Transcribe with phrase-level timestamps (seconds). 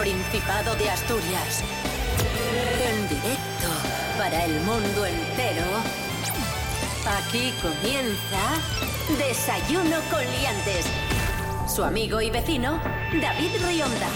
[0.00, 1.62] Principado de Asturias.
[2.82, 3.68] En directo
[4.16, 5.66] para el mundo entero.
[7.18, 8.38] Aquí comienza
[9.18, 10.86] Desayuno con Liantes.
[11.68, 12.80] Su amigo y vecino,
[13.20, 14.08] David Rionda.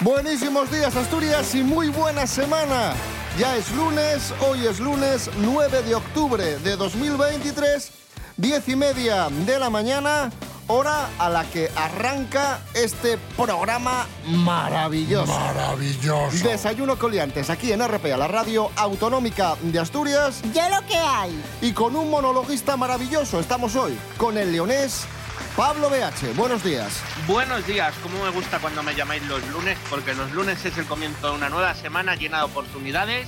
[0.00, 2.94] Buenísimos días Asturias y muy buena semana.
[3.38, 7.92] Ya es lunes, hoy es lunes 9 de octubre de 2023,
[8.36, 10.32] 10 y media de la mañana,
[10.68, 15.32] hora a la que arranca este programa maravilloso.
[15.32, 16.48] Maravilloso.
[16.48, 20.42] Desayuno Coliantes, aquí en RPA, la radio autonómica de Asturias.
[20.52, 21.42] Ya lo que hay.
[21.60, 25.06] Y con un monologuista maravilloso estamos hoy, con el leonés
[25.56, 26.36] Pablo BH.
[26.36, 27.00] Buenos días.
[27.26, 30.86] Buenos días, como me gusta cuando me llamáis los lunes, porque los lunes es el
[30.86, 33.26] comienzo de una nueva semana llena de oportunidades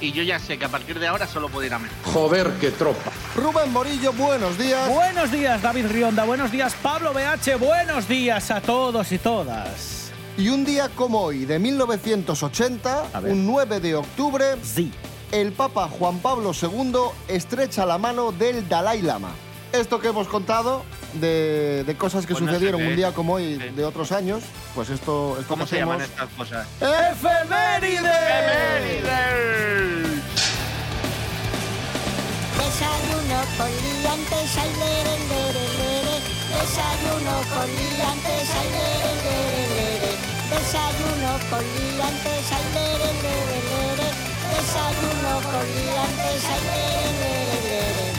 [0.00, 1.94] y yo ya sé que a partir de ahora solo puedo ir a menos.
[2.04, 3.10] Joder, qué tropa.
[3.36, 4.88] Rubén Morillo, buenos días.
[4.88, 6.24] Buenos días, David Rionda.
[6.24, 7.56] Buenos días, Pablo BH.
[7.58, 10.10] Buenos días a todos y todas.
[10.38, 13.32] Y un día como hoy, de 1980, A ver.
[13.32, 14.90] un 9 de octubre, Sí.
[15.32, 16.92] el Papa Juan Pablo II
[17.28, 19.30] estrecha la mano del Dalai Lama.
[19.72, 20.82] Esto que hemos contado
[21.14, 23.68] de, de cosas que Pues no sé sucedieron un día como hoy Sí.
[23.76, 24.42] de otros años,
[24.74, 26.66] pues esto, esto ¿Cómo se llaman estas cosas?
[26.80, 28.02] ¡Efemérides!
[28.02, 29.89] Desayuno
[33.56, 36.16] con liantes, ay, lere, lere.
[36.50, 40.12] Desayuno con liantes, ay, lere, lere.
[40.50, 44.08] Desayuno con liantes, ay, lere, lere.
[44.52, 47.20] Desayuno con liantes, ay, lere,
[47.68, 48.10] lere.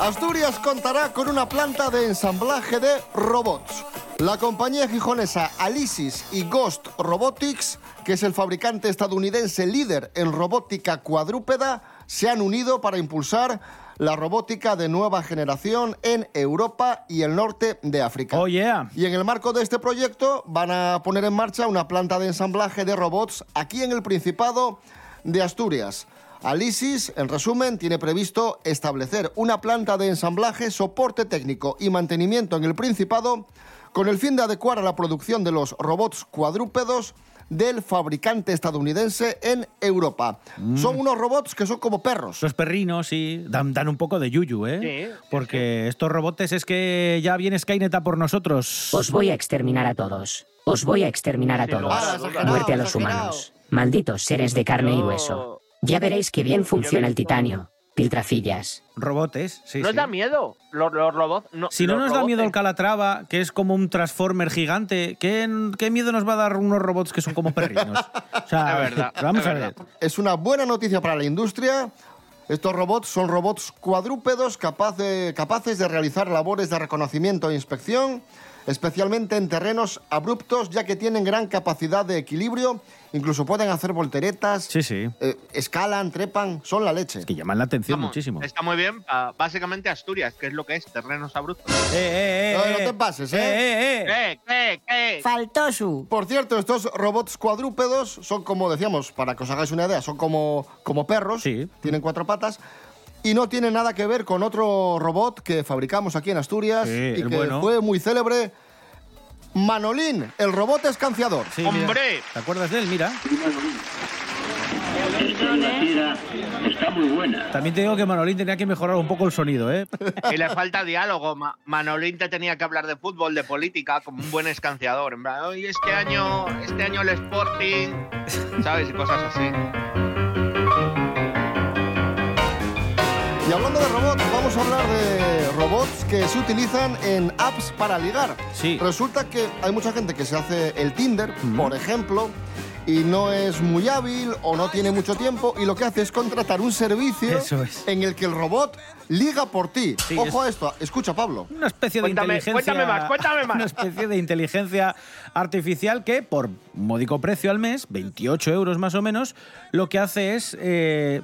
[0.00, 3.91] Asturias contará con una planta de ensamblaje de robots.
[4.22, 10.98] La compañía gijonesa Alisis y Ghost Robotics, que es el fabricante estadounidense líder en robótica
[10.98, 13.60] cuadrúpeda, se han unido para impulsar
[13.98, 18.38] la robótica de nueva generación en Europa y el norte de África.
[18.38, 18.88] Oh, yeah.
[18.94, 22.28] Y en el marco de este proyecto van a poner en marcha una planta de
[22.28, 24.78] ensamblaje de robots aquí en el Principado
[25.24, 26.06] de Asturias.
[26.44, 32.62] Alisis, en resumen, tiene previsto establecer una planta de ensamblaje, soporte técnico y mantenimiento en
[32.62, 33.48] el Principado
[33.92, 37.14] con el fin de adecuar a la producción de los robots cuadrúpedos
[37.48, 40.40] del fabricante estadounidense en Europa.
[40.76, 42.42] Son unos robots que son como perros.
[42.42, 44.78] Los perrinos, sí, dan, dan un poco de yuyu, ¿eh?
[44.80, 48.92] Sí, sí, Porque estos robotes es que ya viene Skynet a por nosotros.
[48.94, 50.46] Os voy a exterminar a todos.
[50.64, 51.92] Os voy a exterminar a todos.
[51.92, 53.52] Ah, Muerte a los humanos.
[53.70, 55.60] Malditos seres de carne y hueso.
[55.82, 57.71] Ya veréis que bien funciona el titanio.
[57.94, 58.82] Piltrafillas.
[58.96, 59.80] Robotes, sí.
[59.80, 59.96] ¿No os sí.
[59.96, 60.56] da miedo?
[60.70, 61.48] Los, los robots.
[61.52, 65.16] No, Si no nos da miedo el robots- Calatrava, que es como un Transformer gigante,
[65.20, 65.48] ¿qué,
[65.78, 67.98] qué miedo nos va a dar unos robots que son como perrinos?
[68.44, 69.74] O sea, Es verdad, vamos es a verdad.
[69.78, 69.86] ver.
[70.00, 71.90] Es una buena noticia para la industria.
[72.48, 78.22] Estos robots son robots cuadrúpedos capaz de- capaces de realizar labores de reconocimiento e inspección,
[78.66, 82.80] especialmente en terrenos abruptos, ya que tienen gran capacidad de equilibrio,
[83.12, 85.08] incluso pueden hacer volteretas, Sí, sí.
[85.20, 87.24] eh, escalan, trepan, son la leche.
[87.24, 88.42] Que llaman la atención Vamos, muchísimo.
[88.42, 89.04] Está muy bien.
[89.08, 91.70] ah, básicamente Asturias, que es lo que es, terrenos abruptos.
[91.92, 92.86] Eh, eh, eh, No, no eh.
[92.86, 93.38] te pases, ¿eh?
[93.38, 94.80] Eh, eh, eh.
[94.86, 95.20] ¿Qué?
[95.22, 96.06] Faltó su.
[96.08, 100.16] Por cierto, estos robots cuadrúpedos son como decíamos, para que os hagáis una idea, son
[100.16, 101.68] como, como perros, Sí.
[101.80, 102.58] tienen cuatro patas.
[103.24, 107.14] Y no tiene nada que ver con otro robot que fabricamos aquí en Asturias Sí,
[107.16, 107.60] y que bueno.
[107.60, 108.50] fue muy célebre.
[109.54, 111.46] Manolín, el robot escanciador.
[111.54, 111.68] Sí, mira.
[111.86, 112.22] ¡Hombre!
[112.32, 112.86] ¿Te acuerdas de él?
[112.88, 113.12] Mira.
[116.64, 117.50] está muy buena.
[117.50, 119.86] También te digo que Manolín tenía que mejorar un poco el sonido, ¿eh?
[120.32, 121.36] Y le falta diálogo.
[121.36, 125.12] Ma- Manolín te tenía que hablar de fútbol, de política, como un buen escanciador.
[125.14, 127.88] En plan, hoy este año, este año el Sporting,
[128.62, 128.88] ¿sabes?
[128.90, 130.11] Y cosas así.
[133.52, 137.98] Y hablando de robots, vamos a hablar de robots que se utilizan en apps para
[137.98, 138.34] ligar.
[138.54, 138.78] Sí.
[138.80, 142.30] Resulta que hay mucha gente que se hace el Tinder, por ejemplo,
[142.86, 146.10] y no es muy hábil o no tiene mucho tiempo y lo que hace es
[146.10, 147.84] contratar un servicio Eso es.
[147.86, 148.78] en el que el robot
[149.08, 149.96] liga por ti.
[150.08, 151.46] Sí, Ojo es- a esto, escucha Pablo.
[151.54, 152.52] Una especie de Cuéntame- inteligencia.
[152.54, 153.56] cuéntame más, cuéntame más.
[153.56, 154.96] Una especie de inteligencia
[155.34, 159.36] artificial que, por módico precio al mes, 28 euros más o menos,
[159.72, 160.56] lo que hace es.
[160.58, 161.20] eh,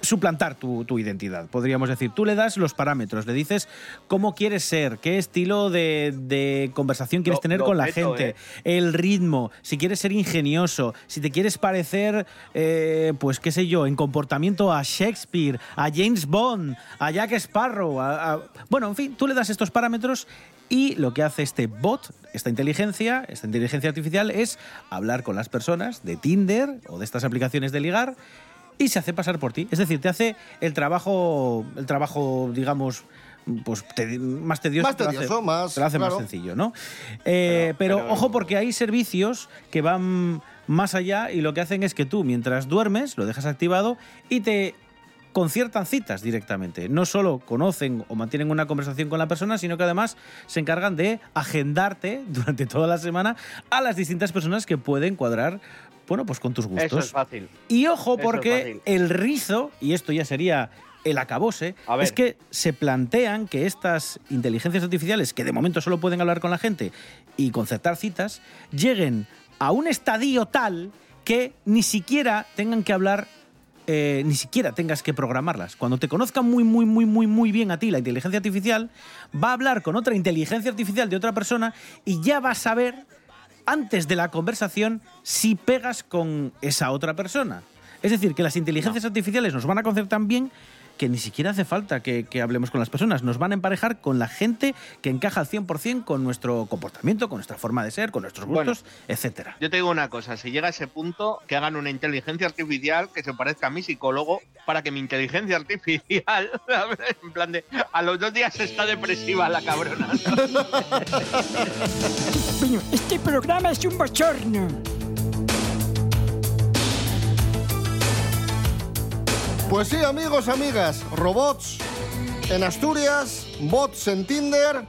[0.00, 2.10] suplantar tu, tu identidad, podríamos decir.
[2.14, 3.68] Tú le das los parámetros, le dices
[4.06, 8.28] cómo quieres ser, qué estilo de, de conversación quieres Lo- tener lo con la gente,
[8.30, 8.34] ¿eh?
[8.64, 13.86] el ritmo, si quieres ser ingenioso, si te quieres parecer, eh, pues qué sé yo,
[13.86, 19.14] en comportamiento a Shakespeare, a James Bond, a Jack Sparrow, a- a- bueno, en fin,
[19.16, 20.28] tú le das estos parámetros
[20.70, 24.58] y lo que hace este bot, esta inteligencia, esta inteligencia artificial, es
[24.90, 28.16] hablar con las personas de Tinder o de estas aplicaciones de ligar
[28.78, 29.68] y se hace pasar por ti.
[29.70, 33.04] Es decir, te hace el trabajo, el trabajo, digamos,
[33.64, 36.14] pues te- más tedioso, Más te lo hace- tedioso, más- te lo hace claro.
[36.14, 36.72] más sencillo, ¿no?
[37.24, 41.82] Eh, pero, pero- ojo, porque hay servicios que van más allá y lo que hacen
[41.82, 43.96] es que tú, mientras duermes, lo dejas activado
[44.28, 44.74] y te
[45.32, 46.88] conciertan citas directamente.
[46.88, 50.16] No solo conocen o mantienen una conversación con la persona, sino que además
[50.46, 53.36] se encargan de agendarte durante toda la semana
[53.70, 55.60] a las distintas personas que pueden cuadrar,
[56.08, 56.86] bueno, pues con tus gustos.
[56.86, 57.48] Eso es fácil.
[57.68, 60.70] Y ojo, porque el rizo, y esto ya sería
[61.04, 66.20] el acabose, es que se plantean que estas inteligencias artificiales, que de momento solo pueden
[66.20, 66.92] hablar con la gente
[67.36, 69.26] y concertar citas, lleguen
[69.58, 70.90] a un estadio tal
[71.24, 73.28] que ni siquiera tengan que hablar.
[73.90, 75.74] eh, ni siquiera tengas que programarlas.
[75.74, 78.90] Cuando te conozca muy, muy, muy, muy, muy bien a ti la inteligencia artificial,
[79.32, 81.72] va a hablar con otra inteligencia artificial de otra persona
[82.04, 83.06] y ya va a saber
[83.68, 87.62] antes de la conversación si pegas con esa otra persona.
[88.02, 90.50] Es decir, que las inteligencias artificiales nos van a conocer tan bien
[90.98, 93.22] que ni siquiera hace falta que, que hablemos con las personas.
[93.22, 97.38] Nos van a emparejar con la gente que encaja al 100% con nuestro comportamiento, con
[97.38, 98.72] nuestra forma de ser, con nuestros Bueno.
[98.72, 99.56] gustos, etcétera.
[99.60, 103.08] Yo te digo una cosa, si llega a ese punto, que hagan una inteligencia artificial
[103.14, 106.50] que se parezca a mi psicólogo para que mi inteligencia artificial,
[107.22, 110.08] en plan de, a los dos días está depresiva la cabrona.
[112.60, 114.68] Bueno, este programa es un bochorno.
[119.70, 121.78] Pues sí, amigos, amigas, robots
[122.50, 124.84] en Asturias, bots en Tinder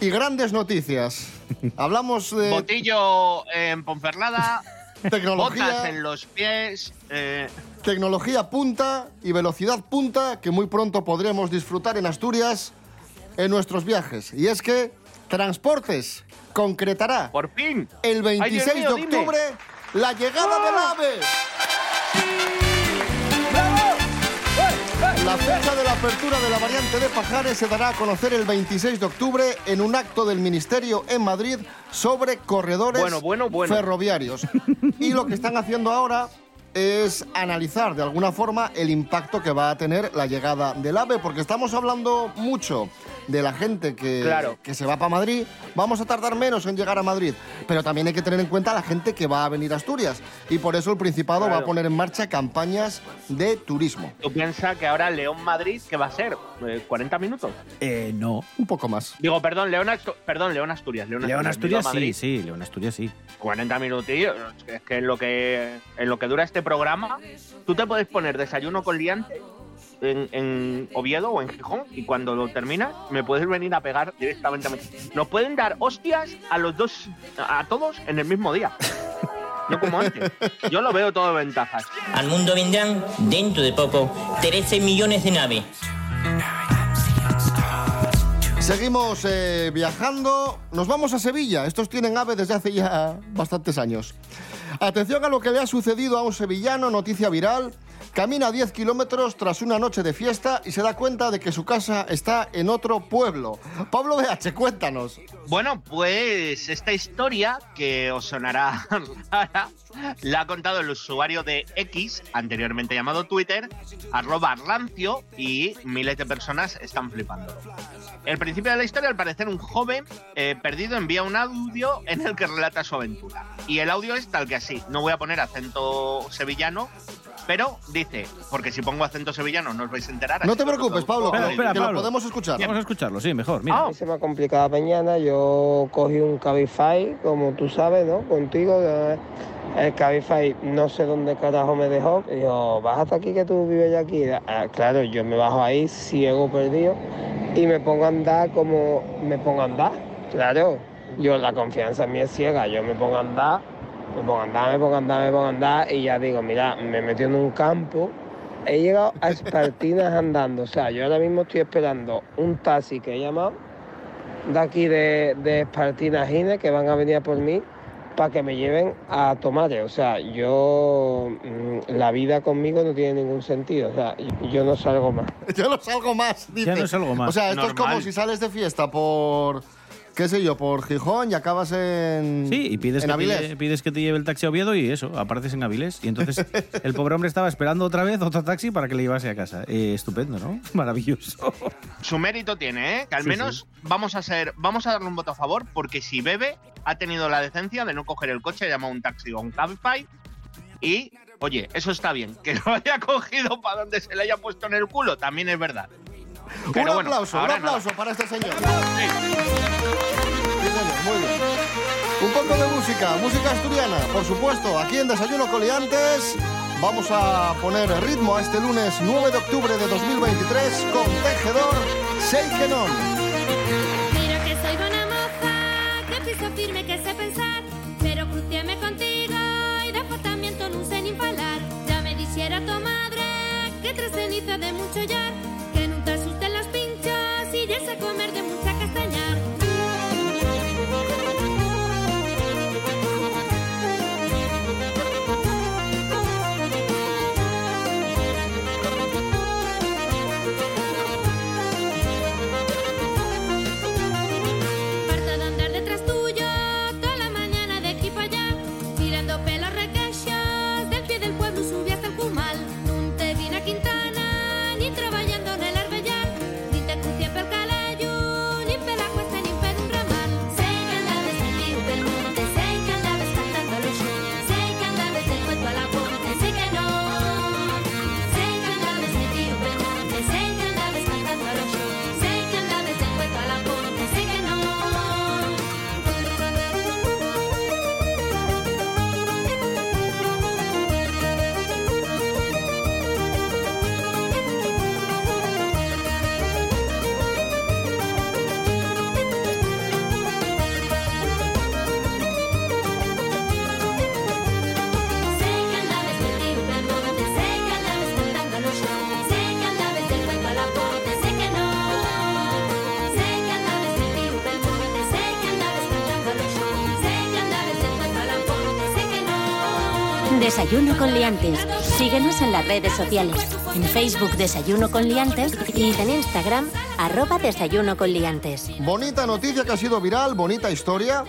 [0.00, 1.28] y grandes noticias.
[1.76, 4.62] Hablamos de Botillo en Ponferrada,
[5.02, 6.92] botas tecnología, en los pies.
[7.10, 7.48] eh,
[7.82, 12.72] tecnología punta y velocidad punta que muy pronto podremos disfrutar en Asturias
[13.36, 14.32] en nuestros viajes.
[14.32, 14.92] Y es que
[15.28, 17.88] Transportes concretará por fin.
[18.02, 19.16] el Ay, 26 Dios mío, de dime.
[19.18, 19.38] octubre
[19.94, 21.20] la llegada del AVE.
[26.00, 29.82] apertura de la variante de Pajares se dará a conocer el 26 de octubre en
[29.82, 31.58] un acto del Ministerio en Madrid
[31.90, 33.74] sobre corredores Bueno, bueno, bueno.
[33.74, 34.46] ferroviarios.
[34.98, 36.30] Y lo que están haciendo ahora
[36.74, 41.18] es analizar de alguna forma el impacto que va a tener la llegada del AVE,
[41.18, 42.88] porque estamos hablando mucho
[43.26, 44.58] de la gente que, Claro.
[44.62, 45.44] que se va para Madrid.
[45.74, 47.34] Vamos a tardar menos en llegar a Madrid,
[47.66, 50.20] pero también hay que tener en cuenta la gente que va a venir a Asturias.
[50.48, 54.12] Y por eso el Principado va a poner en marcha campañas de turismo.
[54.20, 56.36] Tú piensas que ahora León-Madrid, ¿qué va a ser?
[56.66, 57.50] Eh, ¿40 minutos?
[57.80, 58.44] Eh, no.
[58.58, 59.14] Un poco más.
[59.18, 61.08] Digo, perdón, León, Astu- perdón, León Asturias.
[61.08, 63.10] León, León Asturias sí, Madrid, sí, León Asturias sí.
[63.38, 64.36] 40 minutillos.
[64.66, 67.18] Es que- Es lo que, en lo que dura este programa,
[67.66, 69.40] tú te puedes poner desayuno con liante
[70.00, 74.14] en, en Oviedo o en Gijón y cuando lo terminas me puedes venir a pegar
[74.18, 74.78] directamente a mí.
[75.14, 77.08] Nos pueden dar hostias a los dos,
[77.38, 78.72] a todos en el mismo día.
[79.68, 80.32] No como antes.
[80.70, 81.84] Yo lo veo todo de ventajas.
[82.12, 84.10] Al mundo vendrán, dentro de poco,
[84.40, 85.64] 13 millones de naves.
[88.58, 90.58] Seguimos eh, viajando.
[90.72, 91.66] Nos vamos a Sevilla.
[91.66, 94.14] Estos tienen AVE desde hace ya bastantes años.
[94.78, 97.72] Atención a lo que le ha sucedido a un sevillano, noticia viral.
[98.12, 101.64] Camina 10 kilómetros tras una noche de fiesta y se da cuenta de que su
[101.64, 103.58] casa está en otro pueblo.
[103.90, 105.20] Pablo BH, cuéntanos.
[105.46, 108.86] Bueno, pues esta historia que os sonará
[109.30, 109.68] rara,
[110.22, 113.68] la ha contado el usuario de X, anteriormente llamado Twitter,
[114.12, 117.56] arroba rancio, y miles de personas están flipando.
[118.24, 120.04] El principio de la historia, al parecer, un joven
[120.34, 123.44] eh, perdido envía un audio en el que relata su aventura.
[123.66, 124.82] Y el audio es tal que así.
[124.88, 126.88] No voy a poner acento sevillano,
[127.50, 130.46] pero dice, porque si pongo acento sevillano no os vais a enterar.
[130.46, 131.98] No te preocupes, lo- Pablo, Espera, que, espera, que lo Pablo.
[132.02, 132.60] podemos escuchar.
[132.60, 133.64] Vamos a escucharlo, sí, mejor.
[133.64, 133.86] Mira.
[133.88, 138.20] Ah, se me ha complicado la mañana, yo cogí un Cabify, como tú sabes, ¿no?
[138.28, 138.80] Contigo,
[139.76, 142.22] el Cabify no sé dónde carajo me dejó.
[142.30, 144.22] Y dijo, bájate aquí que tú vives ya aquí.
[144.46, 146.94] Ah, claro, yo me bajo ahí, ciego, perdido,
[147.56, 149.90] y me pongo a andar como me pongo a andar.
[150.30, 150.78] Claro,
[151.18, 153.60] yo la confianza en mí es ciega, yo me pongo a andar,
[154.14, 156.42] me pongo a andar, me pongo a andar, me pongo a andar, y ya digo,
[156.42, 158.10] mira, me metí en un campo.
[158.66, 163.14] He llegado a Espartinas andando, o sea, yo ahora mismo estoy esperando un taxi que
[163.14, 163.52] he llamado
[164.52, 167.62] de aquí de, de Espartinas Gine que van a venir a por mí
[168.16, 169.82] para que me lleven a Tomate.
[169.82, 173.90] O sea, yo mm, la vida conmigo no tiene ningún sentido.
[173.90, 174.16] O sea,
[174.50, 175.26] yo no salgo más.
[175.56, 176.66] Ya no salgo más, dice.
[176.66, 177.28] Ya no salgo más.
[177.30, 179.62] O sea, esto es como si sales de fiesta por,
[180.14, 183.40] qué sé yo, por Gijón y acabas en, Sí, y pides en que, te, Avilés.
[183.52, 186.00] lle- pides que te lleve el taxi a Oviedo y eso, apareces en Avilés.
[186.02, 186.44] Y entonces
[186.84, 189.64] el pobre hombre estaba esperando otra vez otro taxi para que le llevase a casa.
[189.68, 190.60] Eh, estupendo, ¿no?
[190.74, 191.52] Maravilloso.
[192.02, 193.06] su mérito tiene, ¿eh?
[193.08, 196.00] Que al Sí, menos vamos a ser, vamos a darle un voto a favor, porque
[196.02, 199.40] si bebe, ha tenido la decencia de no coger el coche, llama un taxi o
[199.40, 200.06] un Cabify
[200.80, 201.12] y
[201.42, 202.36] Oye, eso está bien.
[202.44, 205.58] Que lo haya cogido para donde se le haya puesto en el culo, también es
[205.58, 205.88] verdad.
[206.72, 208.54] Pero un bueno, aplauso, un aplauso para este señor.
[208.54, 208.66] Sí,
[210.68, 211.40] señor, muy bien.
[212.22, 216.36] Un poco de música, música asturiana, por supuesto, aquí en Desayuno Coliantes.
[216.82, 221.74] Vamos a poner ritmo a este lunes 9 de octubre de 2023 con Tejedor
[222.18, 223.99] Seikenon.
[320.40, 321.60] Desayuno con liantes.
[321.82, 323.36] Síguenos en las redes sociales.
[323.74, 326.66] En Facebook Desayuno con liantes y en Instagram
[326.96, 328.70] arroba Desayuno con liantes.
[328.80, 331.24] Bonita noticia que ha sido viral, bonita historia.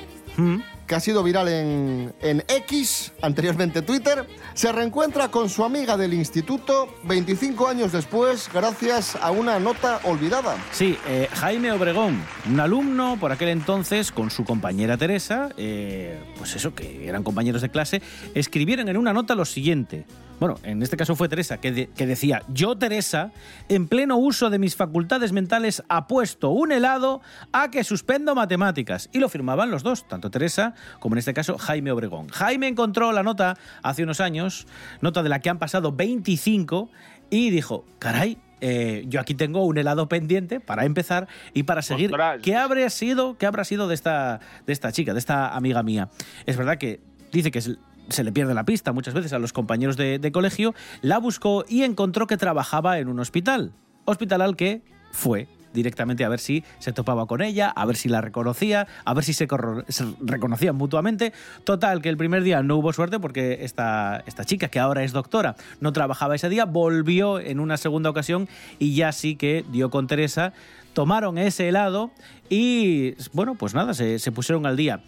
[0.92, 6.14] Que ha sido viral en, en X, anteriormente Twitter, se reencuentra con su amiga del
[6.14, 10.58] instituto 25 años después gracias a una nota olvidada.
[10.74, 16.58] Sí, eh, Jaime Obregón, un alumno por aquel entonces con su compañera Teresa, eh, pues
[16.58, 18.02] eso, que eran compañeros de clase,
[18.36, 20.06] escribieron en una nota lo siguiente.
[20.42, 23.32] Bueno, en este caso fue Teresa, que, de- que decía, yo Teresa,
[23.70, 27.22] en pleno uso de mis facultades mentales, apuesto un helado
[27.54, 29.08] a que suspendo matemáticas.
[29.14, 32.28] Y lo firmaban los dos, tanto Teresa como en este caso Jaime Obregón.
[32.30, 34.66] Jaime encontró la nota hace unos años,
[35.00, 36.90] nota de la que han pasado 25,
[37.30, 42.10] y dijo, caray, eh, yo aquí tengo un helado pendiente para empezar y para seguir.
[42.10, 42.42] Ostras.
[42.42, 46.10] ¿Qué habrá sido, qué habrá sido de esta, de esta chica, de esta amiga mía?
[46.48, 47.00] Es verdad que
[47.32, 47.78] dice que es-
[48.10, 51.84] se le pierde la pista muchas veces a los compañeros de, colegio, la buscó y
[51.84, 53.74] encontró que trabajaba en un hospital.
[54.06, 54.82] Hospital al que
[55.12, 59.14] fue directamente a ver si se topaba con ella, a ver si la reconocía, a
[59.14, 59.48] ver si se,
[59.88, 61.32] se reconocían mutuamente.
[61.64, 65.14] Total, que el primer día no hubo suerte porque esta, esta chica, que ahora es
[65.14, 69.90] doctora, no trabajaba ese día, volvió en una segunda ocasión y ya sí que dio
[69.90, 70.54] con Teresa,
[70.94, 72.12] tomaron ese helado
[72.50, 75.02] y, bueno, pues nada, se, se pusieron al día.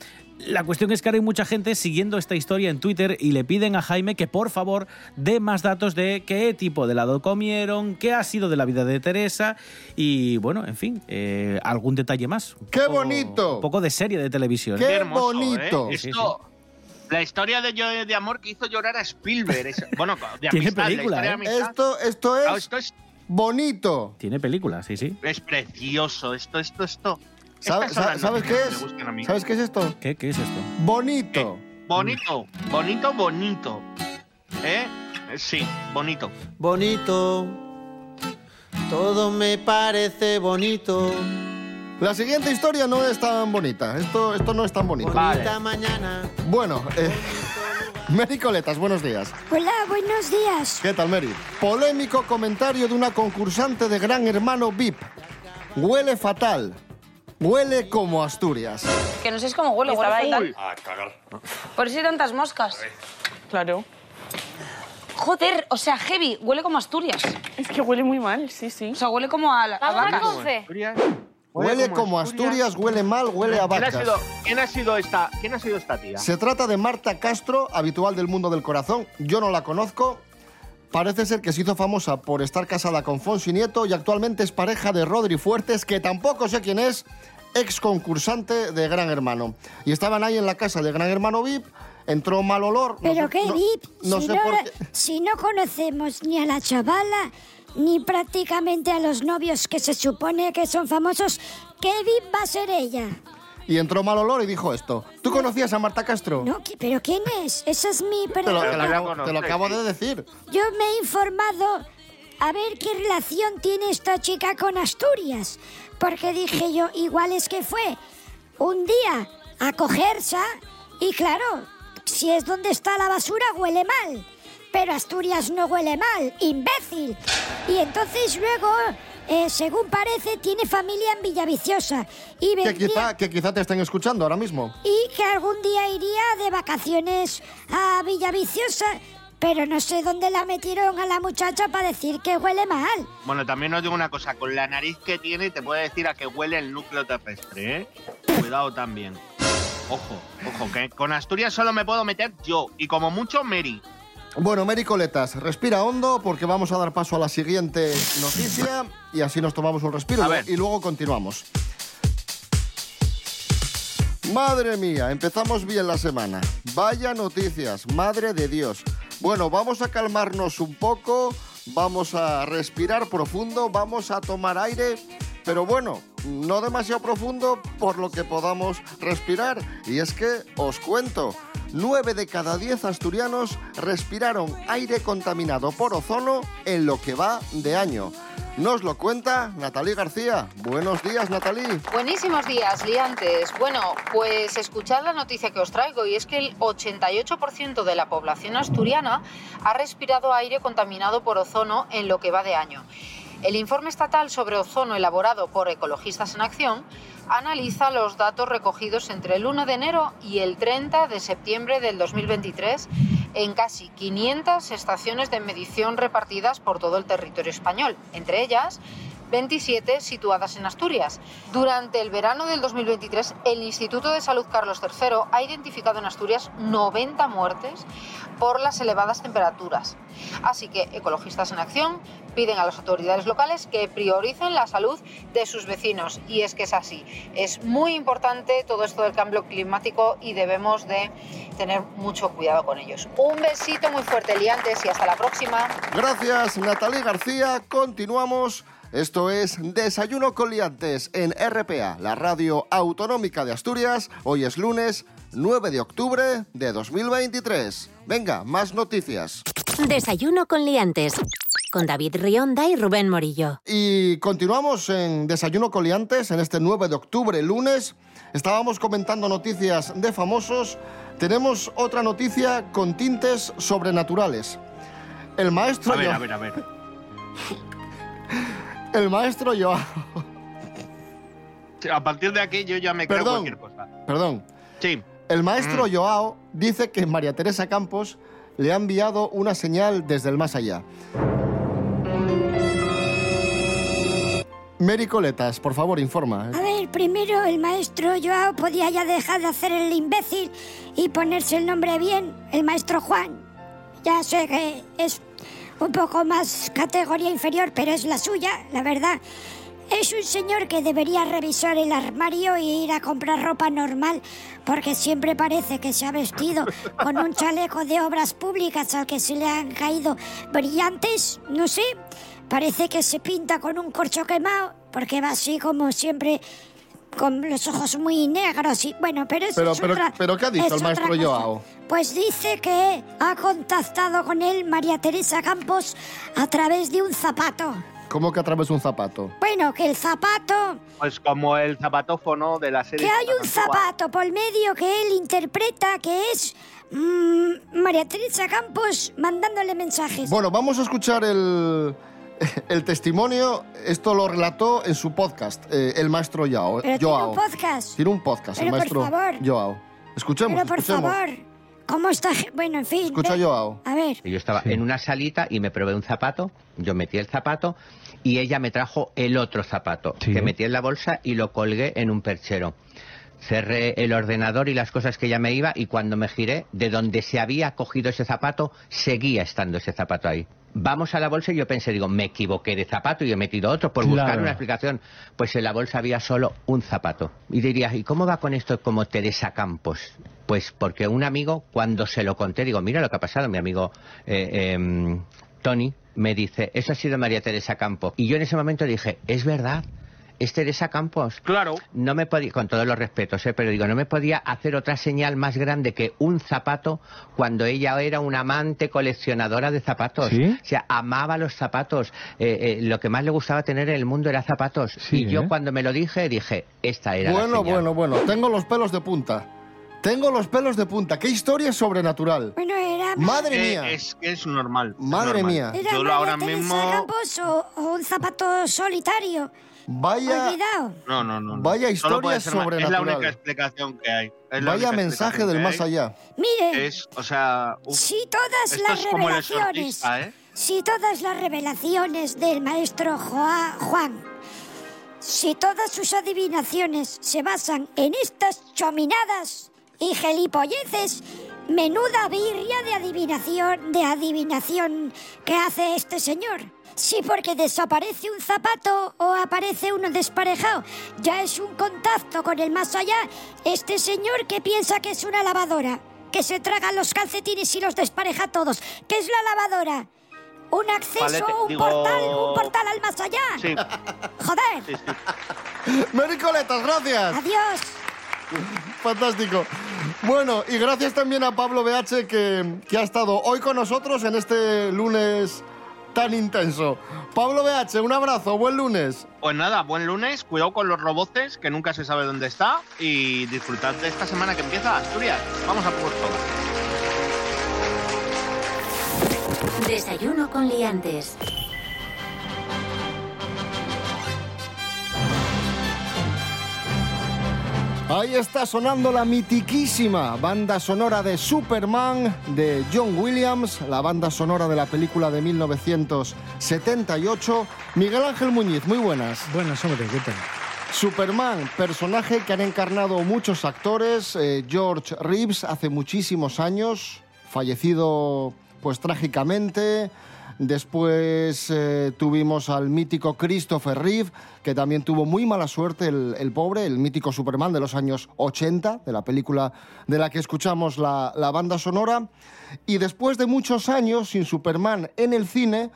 [0.48, 3.44] La cuestión es que ahora hay mucha gente siguiendo esta historia en Twitter y le
[3.46, 7.96] piden a Jaime que por favor dé más datos de qué tipo de helado comieron,
[7.96, 9.56] qué ha sido de la vida de Teresa
[9.96, 12.56] y bueno, en fin, eh, algún detalle más.
[12.72, 13.56] ¡Qué bonito!
[13.56, 14.80] Un poco de serie de televisión.
[14.80, 15.90] ¡Qué hermoso, bonito!
[15.92, 15.94] ¿eh?
[15.96, 16.42] Esto,
[17.10, 19.68] La historia de, yo- de amor que hizo llorar a Spielberg.
[19.68, 21.62] es- bueno, de Tiene amistad, película, la historia de ¿eh?
[21.62, 21.70] amistad.
[21.70, 22.94] Esto, esto Claro, es esto es,
[23.28, 24.16] bonito.
[24.18, 25.16] Tiene película, sí, sí.
[25.24, 26.34] es precioso.
[26.34, 27.20] Esto, esto, esto.
[27.60, 28.72] ¿Sabe- Estas son sa- las ¿Sabes qué es?
[28.72, 29.26] me gustan a mí.
[29.26, 29.96] ¿Sabes qué es esto?
[30.00, 30.60] ¿Qué, qué es esto?
[30.86, 31.58] Bonito.
[31.88, 33.82] Bonito, bonito, bonito.
[34.64, 34.86] ¿Eh?
[35.32, 36.30] Eh, Sí, bonito.
[36.60, 37.48] Bonito,
[38.90, 41.12] todo me parece bonito.
[42.00, 43.98] La siguiente historia no es tan bonita.
[43.98, 45.12] Esto, esto no es tan bonito.
[45.12, 46.24] Bonita mañana.
[46.50, 47.10] Bueno, eh,
[48.10, 49.32] Mary Coletas, buenos días.
[49.50, 50.80] Hola, buenos días.
[50.82, 51.34] ¿Qué tal, Mary?
[51.60, 54.98] Polémico comentario de una concursante de Gran Hermano VIP.
[55.76, 56.74] Huele fatal.
[57.40, 58.86] Huele como Asturias.
[59.22, 60.56] Que no sé cómo huele, huele fatal.
[60.58, 61.16] A cagar.
[61.76, 62.78] Por eso hay tantas moscas.
[63.50, 63.84] Claro.
[65.16, 67.22] Joder, o sea, heavy, huele como Asturias.
[67.58, 68.92] Es que huele muy mal, sí, sí.
[68.92, 70.22] O sea, huele como a, la- a vacas.
[71.54, 74.02] Huele como Asturias, huele mal, huele a ¿Quién ha, vacas.
[74.02, 76.18] sido, quién, ha sido esta, ¿Quién ha sido esta tía?
[76.18, 79.08] Se trata de Marta Castro, habitual del mundo del corazón.
[79.20, 80.18] Yo no la conozco.
[80.92, 84.52] Parece ser que se hizo famosa por estar casada con Fonsi Nieto y actualmente es
[84.52, 87.06] pareja de Rodri Fuertes, que tampoco sé quién es,
[87.56, 89.54] ex concursante de Gran Hermano.
[89.86, 91.66] Y estaban ahí en la casa de Gran Hermano VIP
[92.08, 92.96] entró mal olor.
[92.96, 94.72] no Pero sé- qué no- VIP, no si, sé no, por qué.
[94.92, 97.32] si no conocemos ni a la chavala,
[97.76, 101.40] ni prácticamente a los novios que se supone que son famosos,
[101.82, 103.08] ¿qué VIP va a ser ella?
[103.66, 105.06] Y entró mal olor y dijo esto.
[105.22, 106.44] ¿Tú conocías a Marta Castro?
[106.46, 107.64] No, ¿qui- ¿Pero quién es?
[107.66, 108.84] Esa es mi Te lo, te lo pregunta.
[108.84, 110.26] acabo, te lo acabo de decir.
[110.52, 111.86] Yo me he informado
[112.40, 115.60] a ver qué relación tiene esta chica con Asturias.
[115.98, 117.98] Porque dije yo, igual es que fue
[118.60, 119.30] un día
[119.60, 120.36] a cogerse
[121.00, 121.46] y claro,
[122.14, 124.26] si es donde está la basura huele mal.
[124.72, 127.16] Pero Asturias no huele mal, imbécil.
[127.68, 128.72] Y entonces luego,
[129.28, 132.08] eh, según parece, tiene familia en Villaviciosa.
[132.40, 134.74] Y Que vendría- quizá, que quizá te estén escuchando ahora mismo.
[134.84, 138.86] y que algún día iría de vacaciones a Villaviciosa,
[139.38, 143.08] pero no sé dónde la metieron a la muchacha para decir que huele mal.
[143.26, 146.16] Bueno, también os digo una cosa, con la nariz que tiene te puede decir a
[146.16, 147.88] que huele el núcleo terrestre, ¿eh?
[148.40, 149.20] Cuidado también.
[149.90, 153.82] Ojo, ojo, que con Asturias solo me puedo meter yo y como mucho Mary.
[154.36, 159.22] Bueno, Mary Coletas, respira hondo porque vamos a dar paso a la siguiente noticia y
[159.22, 161.46] así nos tomamos un respiro y luego continuamos.
[164.32, 166.42] Madre mía, empezamos bien la semana.
[166.74, 168.84] Vaya noticias, madre de Dios.
[169.20, 171.36] Bueno, vamos a calmarnos un poco,
[171.68, 174.96] vamos a respirar profundo, vamos a tomar aire,
[175.46, 179.60] pero bueno, no demasiado profundo por lo que podamos respirar.
[179.86, 181.36] Y es que os cuento,
[181.74, 187.76] 9 de cada 10 asturianos respiraron aire contaminado por ozono en lo que va de
[187.76, 188.12] año.
[188.58, 190.48] Nos lo cuenta Natalí García.
[190.58, 191.64] Buenos días, Natalí.
[191.92, 193.52] Buenísimos días, liantes.
[193.58, 198.10] Bueno, pues escuchad la noticia que os traigo y es que el 88% de la
[198.10, 199.24] población asturiana
[199.64, 202.84] ha respirado aire contaminado por ozono en lo que va de año.
[203.44, 206.86] El informe estatal sobre ozono elaborado por Ecologistas en Acción
[207.28, 211.98] analiza los datos recogidos entre el 1 de enero y el 30 de septiembre del
[211.98, 212.88] 2023
[213.34, 218.80] en casi 500 estaciones de medición repartidas por todo el territorio español, entre ellas
[219.34, 221.20] 27 situadas en Asturias.
[221.52, 226.52] Durante el verano del 2023, el Instituto de Salud Carlos III ha identificado en Asturias
[226.60, 227.84] 90 muertes
[228.38, 229.98] por las elevadas temperaturas.
[230.44, 232.00] Así que Ecologistas en Acción
[232.36, 235.00] piden a las autoridades locales que prioricen la salud
[235.34, 236.22] de sus vecinos.
[236.28, 237.04] Y es que es así.
[237.34, 241.10] Es muy importante todo esto del cambio climático y debemos de
[241.58, 243.10] tener mucho cuidado con ellos.
[243.18, 245.68] Un besito muy fuerte, liantes, y hasta la próxima.
[245.96, 247.64] Gracias, Natalí García.
[247.68, 248.64] Continuamos.
[248.94, 254.12] Esto es Desayuno con Liantes en RPA, la radio autonómica de Asturias.
[254.24, 257.90] Hoy es lunes 9 de octubre de 2023.
[258.06, 259.42] Venga, más noticias.
[259.88, 261.14] Desayuno con liantes.
[261.72, 263.60] Con David Rionda y Rubén Morillo.
[263.66, 267.96] Y continuamos en Desayuno con Liantes en este 9 de octubre, lunes.
[268.32, 270.78] Estábamos comentando noticias de famosos.
[271.18, 274.60] Tenemos otra noticia con tintes sobrenaturales.
[275.36, 276.54] El maestro A ver, Yo- a ver, a ver.
[278.94, 279.80] El maestro Joao.
[281.92, 283.34] A partir de aquí yo ya me creo Perdón.
[283.44, 283.88] cualquier cosa.
[284.08, 284.44] Perdón.
[284.80, 285.02] Sí.
[285.28, 285.94] El maestro Mm.
[285.96, 288.18] Joao dice que María Teresa Campos
[288.58, 290.84] le ha enviado una señal desde el más allá.
[294.80, 296.50] Mary Coletas, por favor, informa.
[296.54, 300.52] A ver, primero el maestro Joao podía ya dejar de hacer el imbécil
[300.96, 303.32] y ponerse el nombre bien, el maestro Juan.
[304.04, 305.22] Ya sé que es
[305.80, 309.20] un poco más categoría inferior, pero es la suya, la verdad.
[309.92, 314.22] Es un señor que debería revisar el armario y ir a comprar ropa normal,
[314.66, 316.66] porque siempre parece que se ha vestido
[317.04, 320.16] con un chaleco de obras públicas al que se le han caído
[320.52, 321.84] brillantes, no sé.
[322.50, 326.40] Parece que se pinta con un corcho quemado, porque va así como siempre
[327.18, 330.46] con los ojos muy negros y bueno, pero eso Pero, es pero, otra- pero ¿qué
[330.48, 331.16] ha dicho el maestro.
[331.16, 331.62] Joao?
[331.88, 335.96] Pues dice que ha contactado con él María Teresa Campos
[336.36, 337.74] a través de un zapato.
[338.10, 339.32] ¿Cómo que a través de un zapato?
[339.40, 343.06] Bueno, que el zapato, Pues como el zapatófono de la serie.
[343.08, 346.56] que hay un zapato por medio que él interpreta que es
[346.92, 350.30] mm, María Teresa Campos mandándole mensajes.
[350.30, 351.96] Bueno, vamos a escuchar el,
[352.70, 353.66] el testimonio.
[353.86, 356.82] Esto lo relató en su podcast, eh, el maestro Joao.
[356.82, 357.30] Pero tiene Joao.
[357.32, 357.96] un podcast.
[357.96, 359.36] Tiene un podcast, el Pero por maestro favor.
[359.48, 359.78] Joao.
[360.16, 361.12] Escuchemos, Pero por escuchemos.
[361.12, 361.30] favor,
[361.86, 362.30] ¿cómo está?
[362.54, 363.06] Bueno, en fin.
[363.06, 363.82] Escucha, ve- Joao.
[363.86, 364.18] A ver.
[364.24, 367.76] Yo estaba en una salita y me probé un zapato, yo metí el zapato
[368.24, 371.94] y ella me trajo el otro zapato, que metí en la bolsa y lo colgué
[371.96, 372.74] en un perchero.
[373.48, 376.90] Cerré el ordenador y las cosas que ya me iba y cuando me giré, de
[376.90, 380.48] donde se había cogido ese zapato, seguía estando ese zapato ahí.
[380.76, 383.70] Vamos a la bolsa y yo pensé, digo, me equivoqué de zapato y he metido
[383.70, 384.42] otro por buscar Claro.
[384.42, 385.00] una explicación.
[385.36, 387.32] Pues en la bolsa había solo un zapato.
[387.52, 390.00] Y dirías, ¿y cómo va con esto como Teresa Campos?
[390.48, 393.60] Pues porque un amigo, cuando se lo conté, digo, mira lo que ha pasado, mi
[393.60, 393.92] amigo
[394.26, 395.22] eh, em,
[395.62, 398.14] Tony me dice, eso ha sido María Teresa Campos.
[398.18, 399.84] Y yo en ese momento dije, es verdad,
[400.44, 401.40] es Teresa Campos.
[401.44, 401.76] Claro.
[401.94, 403.54] No me podía, con todos los respetos, ¿eh?
[403.54, 407.00] pero digo, no me podía hacer otra señal más grande que un zapato
[407.36, 410.30] cuando ella era una amante coleccionadora de zapatos.
[410.30, 410.58] ¿Sí?
[410.62, 412.14] O sea, amaba los zapatos.
[412.40, 414.92] Eh, eh, lo que más le gustaba tener en el mundo era zapatos.
[415.00, 415.48] Sí, y yo ¿eh?
[415.48, 417.74] cuando me lo dije, dije, esta era la Bueno, señal.
[417.74, 418.16] bueno, bueno.
[418.26, 419.46] Tengo los pelos de punta.
[420.04, 421.18] Tengo los pelos de punta.
[421.18, 422.52] ¡Qué historia sobrenatural!
[422.56, 423.16] Bueno, era...
[423.16, 423.90] Madre Eh, mía.
[423.92, 424.96] es que es normal.
[425.00, 425.52] es Madre normal.
[425.52, 425.72] mía.
[425.74, 426.92] Era Yo María ahora Teresa mismo.
[426.92, 429.50] Campos o, o un zapato solitario.
[429.88, 430.94] Vaya, Olvidado.
[431.08, 431.56] No, no, no.
[431.58, 431.62] no.
[431.64, 433.16] Vaya Solo puede historia ser ma- Es la sobrenatural.
[433.18, 434.28] única explicación que hay.
[434.52, 435.88] Es la vaya única mensaje explicación del que más hay.
[435.98, 436.16] allá.
[436.38, 437.78] Mire, Es, o sea.
[437.86, 439.68] uf, si todas esto las es como el revelaciones,
[440.04, 440.34] exorcista, ¿eh?
[440.54, 444.22] si todas las revelaciones del maestro Joa- Juan,
[445.20, 449.72] si todas sus adivinaciones se basan en estas chominadas
[450.12, 451.24] y gelipolleces,
[451.68, 455.14] menuda birria de adivinación, de adivinación
[455.46, 456.62] que hace este señor.
[456.96, 460.84] Sí, porque desaparece un zapato o aparece uno desparejado.
[461.22, 463.16] Ya es un contacto con el más allá.
[463.66, 466.00] Este señor que piensa que es una lavadora,
[466.32, 468.82] que se traga los calcetines y los despareja todos.
[469.08, 470.08] ¿Qué es la lavadora?
[470.70, 473.40] Un acceso, Palete, un digo- portal, un portal al más allá.
[473.62, 473.76] Sí,
[474.46, 474.84] Joder.
[474.86, 476.06] sí, sí.
[476.14, 477.36] Mericoletas, gracias.
[477.36, 477.80] Adiós.
[479.02, 479.66] Fantástico.
[480.24, 484.36] Bueno, y gracias también a Pablo BH que, que ha estado hoy con nosotros en
[484.36, 485.64] este lunes
[486.14, 486.98] tan intenso.
[487.34, 489.28] Pablo BH, un abrazo, buen lunes.
[489.42, 493.48] Pues nada, buen lunes, cuidado con los roboces, que nunca se sabe dónde está, y
[493.48, 495.40] disfrutad de esta semana que empieza Asturias.
[495.68, 496.64] Vamos a por todo.
[499.88, 501.36] Desayuno con liantes.
[508.10, 514.68] Ahí está sonando la mitiquísima banda sonora de Superman de John Williams, la banda sonora
[514.68, 517.66] de la película de 1978.
[517.96, 519.40] Miguel Ángel Muñiz, muy buenas.
[519.54, 520.34] Buenas, hombre, ¿qué tal?
[520.92, 524.36] Superman, personaje que han encarnado muchos actores.
[524.36, 530.12] eh, George Reeves hace muchísimos años, fallecido pues trágicamente.
[530.60, 536.52] Después eh, tuvimos al mítico Christopher Reeve, que también tuvo muy mala suerte, el, el
[536.52, 539.74] pobre, el mítico Superman de los años 80, de la película
[540.08, 542.30] de la que escuchamos la, la banda sonora.
[542.86, 545.92] Y después de muchos años sin Superman en el cine,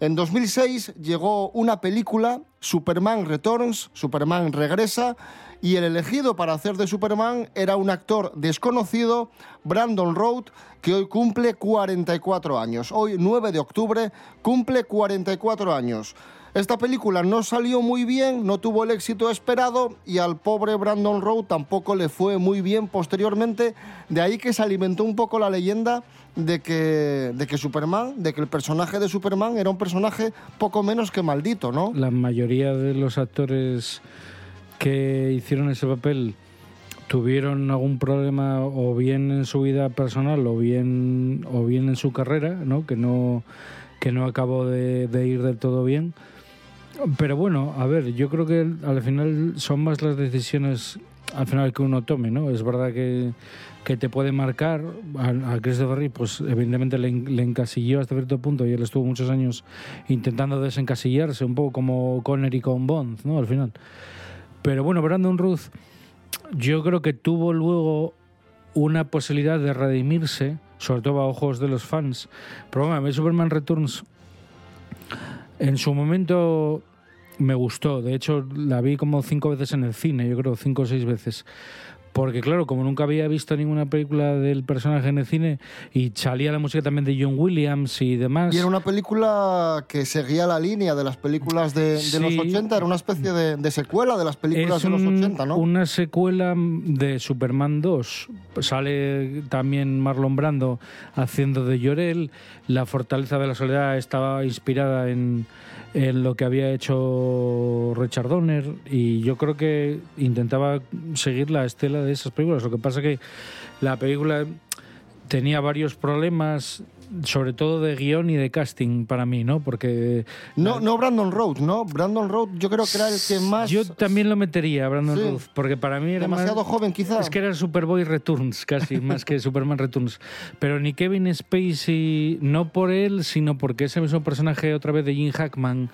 [0.00, 5.16] en 2006 llegó una película, Superman Returns, Superman regresa,
[5.62, 9.30] y el elegido para hacer de Superman era un actor desconocido,
[9.62, 10.46] Brandon Road,
[10.82, 12.90] que hoy cumple 44 años.
[12.90, 14.10] Hoy, 9 de octubre,
[14.42, 16.16] cumple 44 años.
[16.54, 21.22] Esta película no salió muy bien, no tuvo el éxito esperado y al pobre Brandon
[21.22, 23.74] Road tampoco le fue muy bien posteriormente.
[24.10, 26.02] De ahí que se alimentó un poco la leyenda
[26.36, 30.82] de que, de que Superman, de que el personaje de Superman era un personaje poco
[30.82, 31.92] menos que maldito, ¿no?
[31.94, 34.02] La mayoría de los actores
[34.82, 36.34] que hicieron ese papel
[37.06, 42.12] tuvieron algún problema o bien en su vida personal o bien o bien en su
[42.12, 42.84] carrera, ¿no?
[42.84, 43.44] Que no
[44.00, 46.14] que no acabó de, de ir del todo bien.
[47.16, 50.98] Pero bueno, a ver, yo creo que al final son más las decisiones
[51.32, 52.50] al final que uno tome, ¿no?
[52.50, 53.30] Es verdad que,
[53.84, 54.82] que te puede marcar
[55.16, 59.04] a, a Christopher Reeve, pues evidentemente le, le encasilló hasta cierto punto y él estuvo
[59.04, 59.64] muchos años
[60.08, 63.38] intentando desencasillarse, un poco como Connery con Bond, ¿no?
[63.38, 63.72] Al final.
[64.62, 65.60] Pero bueno, Brandon Ruth,
[66.52, 68.14] yo creo que tuvo luego
[68.74, 72.28] una posibilidad de redimirse, sobre todo a ojos de los fans.
[72.70, 74.04] Pero bueno, a mí Superman Returns
[75.58, 76.82] en su momento
[77.38, 78.02] me gustó.
[78.02, 81.04] De hecho, la vi como cinco veces en el cine, yo creo, cinco o seis
[81.04, 81.44] veces.
[82.12, 85.58] Porque claro, como nunca había visto ninguna película del personaje en el cine
[85.94, 88.54] y salía la música también de John Williams y demás.
[88.54, 92.18] Y era una película que seguía la línea de las películas de, de Sí.
[92.20, 95.46] los 80, era una especie de, de secuela de las películas de los un- 80,
[95.46, 95.56] ¿no?
[95.56, 98.28] una secuela de Superman 2.
[98.60, 100.78] Sale también Marlon Brando
[101.14, 102.30] haciendo de Llorel.
[102.68, 105.46] La Fortaleza de la Soledad estaba inspirada en,
[105.94, 110.80] en lo que había hecho Richard Donner y yo creo que intentaba
[111.14, 112.62] seguir la estela de esas películas.
[112.62, 113.18] Lo que pasa que
[113.80, 114.44] la película
[115.28, 116.82] tenía varios problemas
[117.24, 119.60] sobre todo de guion y de casting para mí, ¿no?
[119.60, 120.24] Porque
[120.56, 121.84] No, no Brandon Rhodes, ¿no?
[121.84, 123.68] Brandon Rhodes yo creo que era el que más...
[123.68, 125.22] yo también lo metería, Brandon Sí.
[125.22, 127.20] Routh, porque para mí era Demasiado más- joven, quizá.
[127.20, 130.20] Es que era Superboy Returns, casi, más que Superman Returns.
[130.58, 135.14] Pero ni Kevin Spacey, no por él, sino porque ese mismo personaje otra vez de
[135.14, 135.90] Jim Hackman,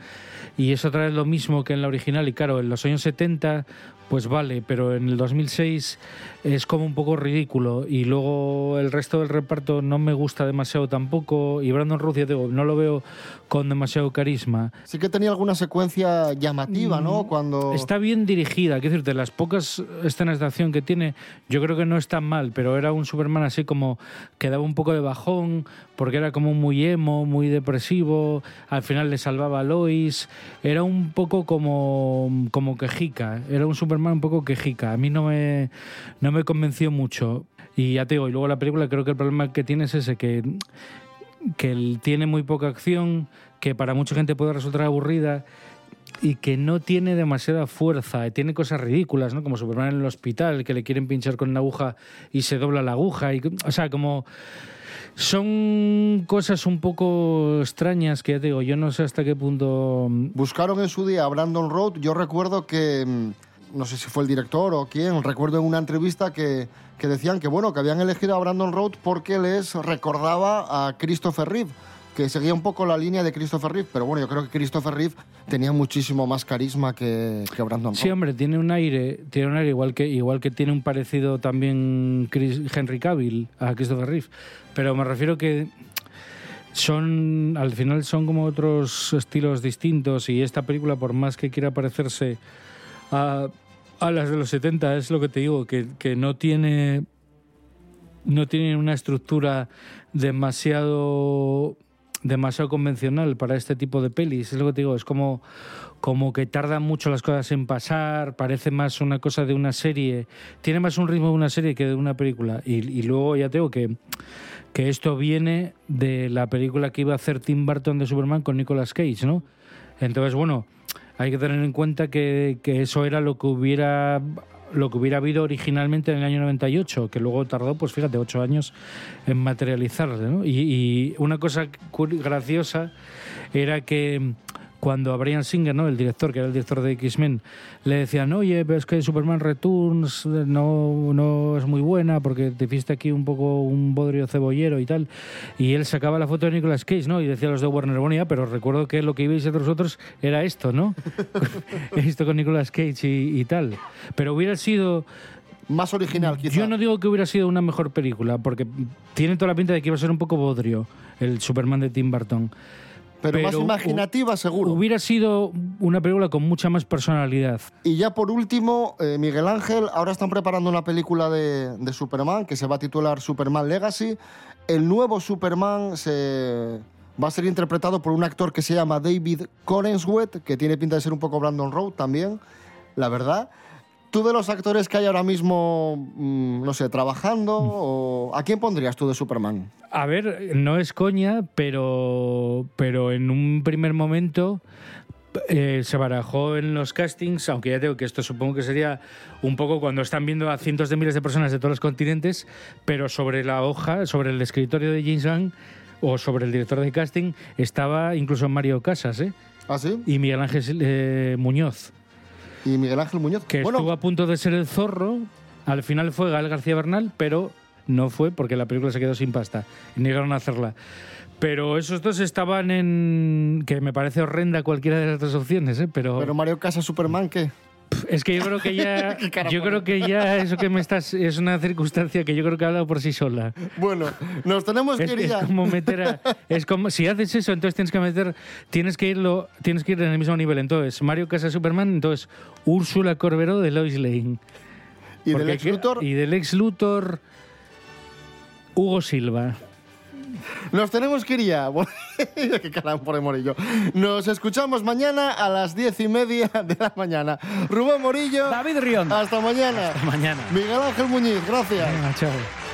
[0.57, 3.03] y es otra vez lo mismo que en la original, y claro, en los años
[3.03, 3.67] 70,
[4.09, 5.99] pues vale, pero en el 2006
[6.45, 10.89] es como un poco ridículo, y luego el resto del reparto no me gusta demasiado
[10.89, 13.03] tampoco, y Brandon Routh, ya digo, no lo veo
[13.49, 14.73] con demasiado carisma.
[14.85, 17.25] Sí que tenía alguna secuencia llamativa, ¿no?
[17.25, 17.73] Cuando...
[17.73, 21.15] Mm, Está bien dirigida, quiero decirte, las pocas escenas de acción que tiene,
[21.49, 23.99] yo creo que no están mal, pero era un Superman así como
[24.39, 25.67] que daba un poco de bajón,
[25.97, 30.29] porque era como muy emo, muy depresivo, al final le salvaba a Lois,
[30.63, 35.25] era un poco como, como quejica, era un Superman un poco quejica, a mí no
[35.25, 35.71] me,
[36.21, 37.45] no me convenció mucho.
[37.77, 39.95] Y ya te digo, y luego la película creo que el problema que tiene es
[39.95, 40.43] ese, que
[41.57, 43.29] que tiene muy poca acción,
[43.61, 45.45] que para mucha gente puede resultar aburrida
[46.23, 49.43] y que no tiene demasiada fuerza, tiene cosas ridículas, ¿no?
[49.43, 51.97] Como Superman en el hospital, que le quieren pinchar con una aguja
[52.33, 54.25] y se dobla la aguja, y, o sea, como
[55.15, 60.07] son cosas un poco extrañas que ya te digo, yo no sé hasta qué punto...
[60.09, 61.95] Buscaron en su día a Brandon Road.
[62.01, 63.31] Yo recuerdo que, mm,
[63.75, 67.41] no sé si fue el director o quién, recuerdo en una entrevista que, que decían
[67.41, 71.71] que, bueno, que habían elegido a Brandon Road porque les recordaba a Christopher Reeve,
[72.17, 74.95] que seguía un poco la línea de Christopher Reeve, pero bueno, yo creo que Christopher
[74.95, 75.15] Reeve
[75.49, 78.03] tenía muchísimo más carisma que, que Brandon Road.
[78.03, 81.39] Sí, hombre, tiene un aire, tiene un aire igual que igual que tiene un parecido
[81.39, 84.27] también Chris- Henry Cavill a Christopher Reeve,
[84.75, 85.69] pero me refiero que
[86.73, 91.71] son al final son como otros estilos distintos y esta película por más que quiera
[91.71, 92.39] parecerse
[93.11, 93.49] a,
[94.01, 97.05] las de los 70 es lo que te digo que, que no tiene
[98.25, 99.69] no tiene una estructura
[100.13, 101.77] demasiado
[102.23, 104.53] demasiado convencional para este tipo de pelis.
[104.53, 105.41] Es lo que te digo, es como,
[106.01, 110.27] como que tardan mucho las cosas en pasar, parece más una cosa de una serie,
[110.61, 112.61] tiene más un ritmo de una serie que de una película.
[112.65, 113.97] Y, luego ya te digo que,
[114.73, 118.57] que esto viene de la película que iba a hacer Tim Burton de Superman con
[118.57, 119.43] Nicolas Cage, ¿no?
[120.01, 120.67] Entonces, bueno,
[121.19, 124.23] hay que tener en cuenta que, que eso era lo que hubiera
[124.73, 128.43] lo que hubiera habido originalmente en el año 98, que luego tardó, pues fíjate, ocho
[128.43, 128.75] años
[129.27, 130.25] en materializarse.
[130.45, 132.93] Y, y una cosa graciosa
[133.55, 134.35] era que
[134.81, 135.89] cuando a Brian Singer, ¿no?
[135.89, 137.41] el director, que era el director de X-Men,
[137.85, 142.67] le decían, oye, pero es que Superman Returns no, no es muy buena porque te
[142.67, 145.09] hiciste aquí un poco un bodrio cebollero y tal.
[145.59, 147.21] Y él sacaba la foto de Nicolas Cage, ¿no?
[147.21, 149.51] Y decía a los de Warner, bueno, ya, pero recuerdo que lo que ibais a
[149.51, 150.95] vosotros era esto, ¿no?
[151.97, 153.77] esto con Nicolas Cage y, y tal.
[154.15, 155.05] Pero hubiera sido...
[155.69, 156.57] Más original, quizá.
[156.57, 158.67] Yo no digo que hubiera sido una mejor película, porque
[159.13, 160.87] tiene toda la pinta de que iba a ser un poco bodrio
[161.21, 162.51] el Superman de Tim Burton.
[163.21, 164.73] Pero, más imaginativa, seguro.
[164.73, 167.61] Hubiera sido una película con mucha más personalidad.
[167.83, 172.47] Y ya por último, eh, Miguel Ángel, ahora están preparando una película de, de Superman
[172.47, 174.17] que se va a titular Superman Legacy.
[174.69, 176.81] El nuevo Superman se
[177.23, 180.97] va a ser interpretado por un actor que se llama David Corenswet, que tiene pinta
[180.97, 182.41] de ser un poco Brandon Road también,
[182.95, 183.51] la verdad.
[184.11, 188.59] ¿Tú de los actores que hay ahora mismo, mm, no sé, trabajando, o a quién
[188.59, 189.71] pondrías tú de Superman?
[189.91, 194.63] A ver, no es coña, pero, pero en un primer momento
[195.49, 199.01] eh, se barajó en los castings, aunque ya tengo que esto supongo que sería
[199.43, 202.47] un poco cuando están viendo a cientos de miles de personas de todos los continentes,
[202.85, 205.53] pero sobre la hoja, sobre el escritorio de James Gunn
[206.01, 209.33] o sobre el director de casting estaba incluso Mario Casas, ¿eh?
[209.69, 210.03] ¿Ah, sí?
[210.07, 211.93] Y Miguel Ángel eh, Muñoz.
[212.69, 213.45] Y Miguel Ángel Muñoz.
[213.45, 215.19] Que estuvo a punto de ser el zorro,
[215.67, 217.51] al final fue Gael García Bernal, pero
[217.87, 219.65] no fue porque la película se quedó sin pasta
[219.97, 220.75] y negaron a hacerla.
[221.39, 223.63] Pero esos dos estaban en.
[223.65, 225.89] que me parece horrenda cualquiera de las dos opciones, ¿eh?
[225.93, 226.19] Pero.
[226.19, 227.51] Pero Mario Casas Superman, ¿qué?
[228.09, 229.17] Es que yo creo que ya.
[229.21, 231.13] ¿Qué cara yo creo que ya eso que me estás.
[231.15, 233.53] es una circunstancia que yo creo que ha hablado por sí sola.
[233.77, 234.07] Bueno,
[234.45, 235.41] nos tenemos Es, que ir es ya.
[235.47, 238.35] como meter a- es como si haces eso entonces tienes que meter
[238.71, 242.29] tienes que irlo tienes que ir en el mismo nivel entonces Mario Casas Superman entonces
[242.65, 244.39] Úrsula Corberó de Lois Lane
[245.25, 246.03] ¿Y del ex que- Luthor?
[246.05, 247.21] y del ex Luthor
[248.75, 249.57] Hugo Silva
[250.73, 251.71] Nos tenemos que ir ya.
[252.35, 253.55] Qué cara pone Morillo.
[253.95, 257.39] Nos escuchamos mañana a las diez y media de la mañana.
[257.69, 258.49] Rubén Morillo.
[258.49, 259.13] David Rion.
[259.13, 259.89] Hasta mañana.
[259.89, 260.43] Hasta mañana.
[260.53, 261.93] Miguel Ángel Muñiz, gracias.
[261.93, 262.68] Venga, chao